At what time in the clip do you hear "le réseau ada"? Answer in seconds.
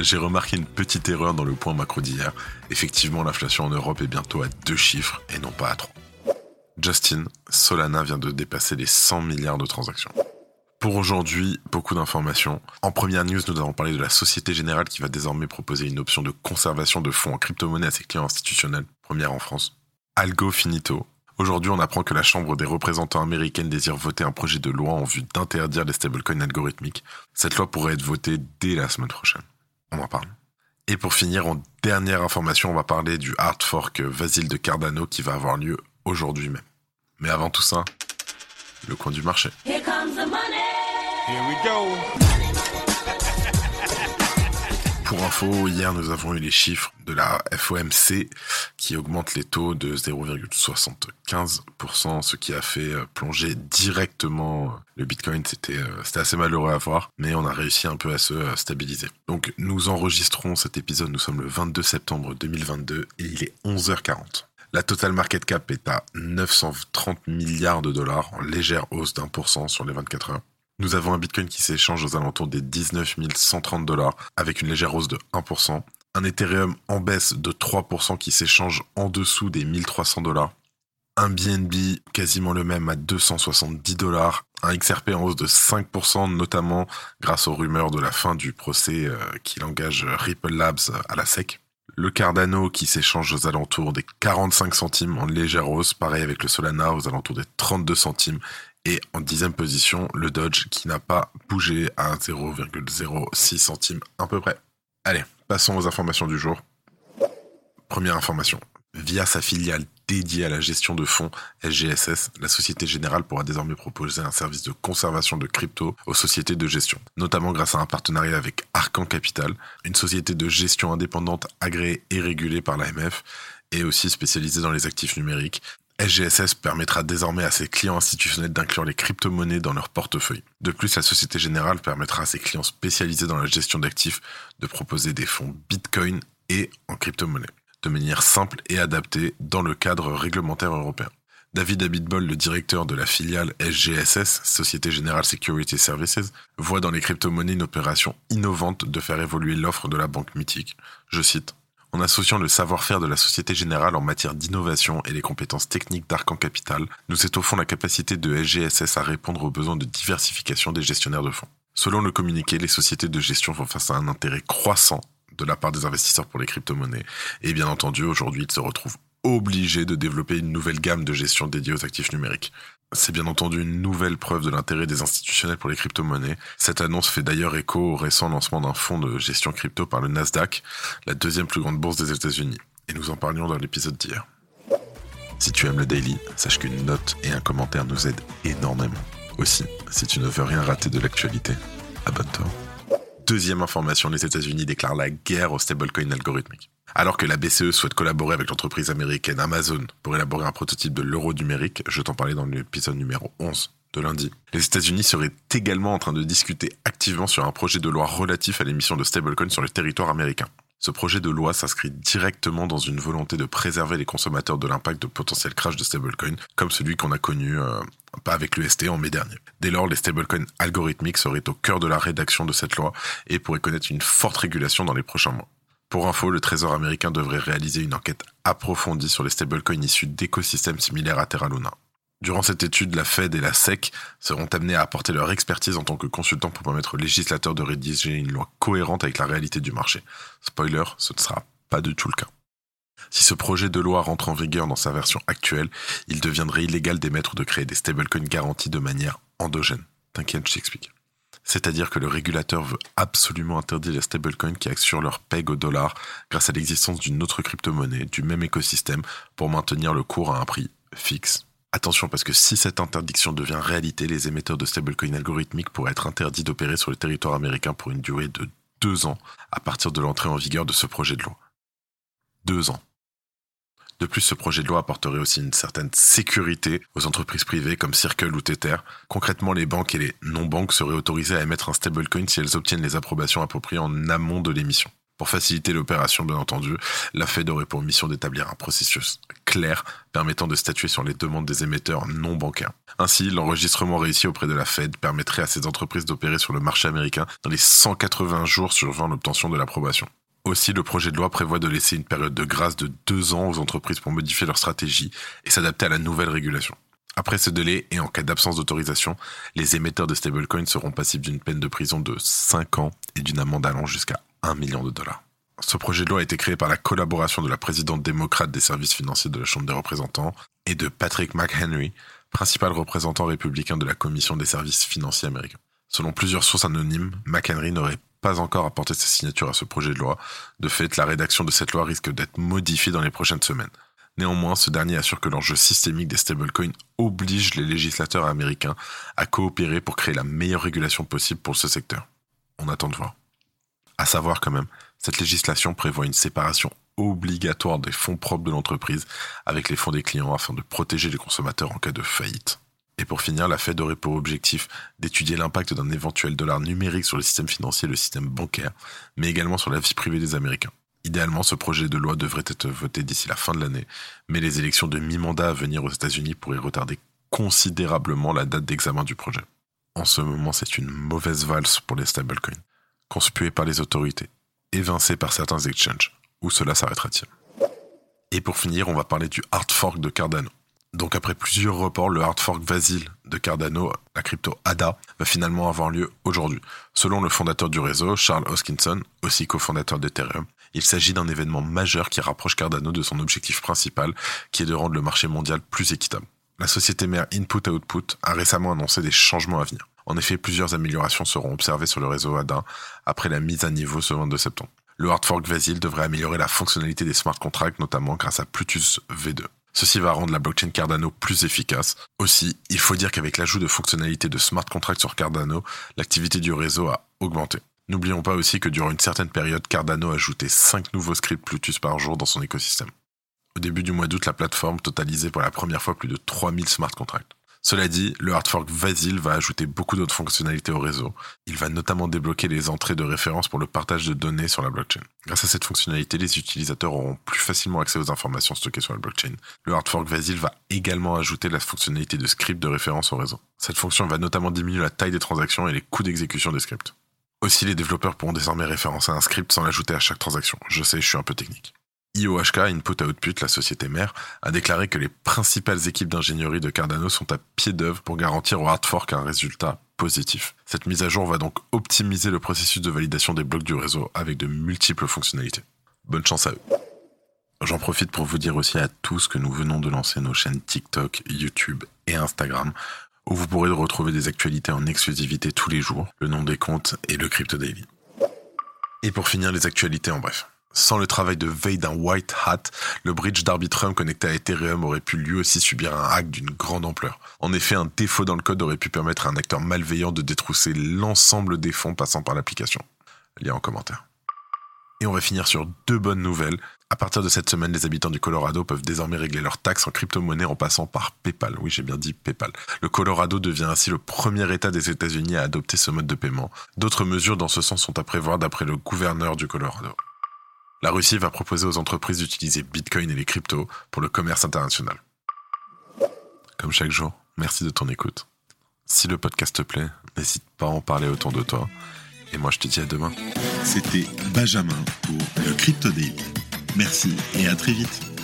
402.00-402.64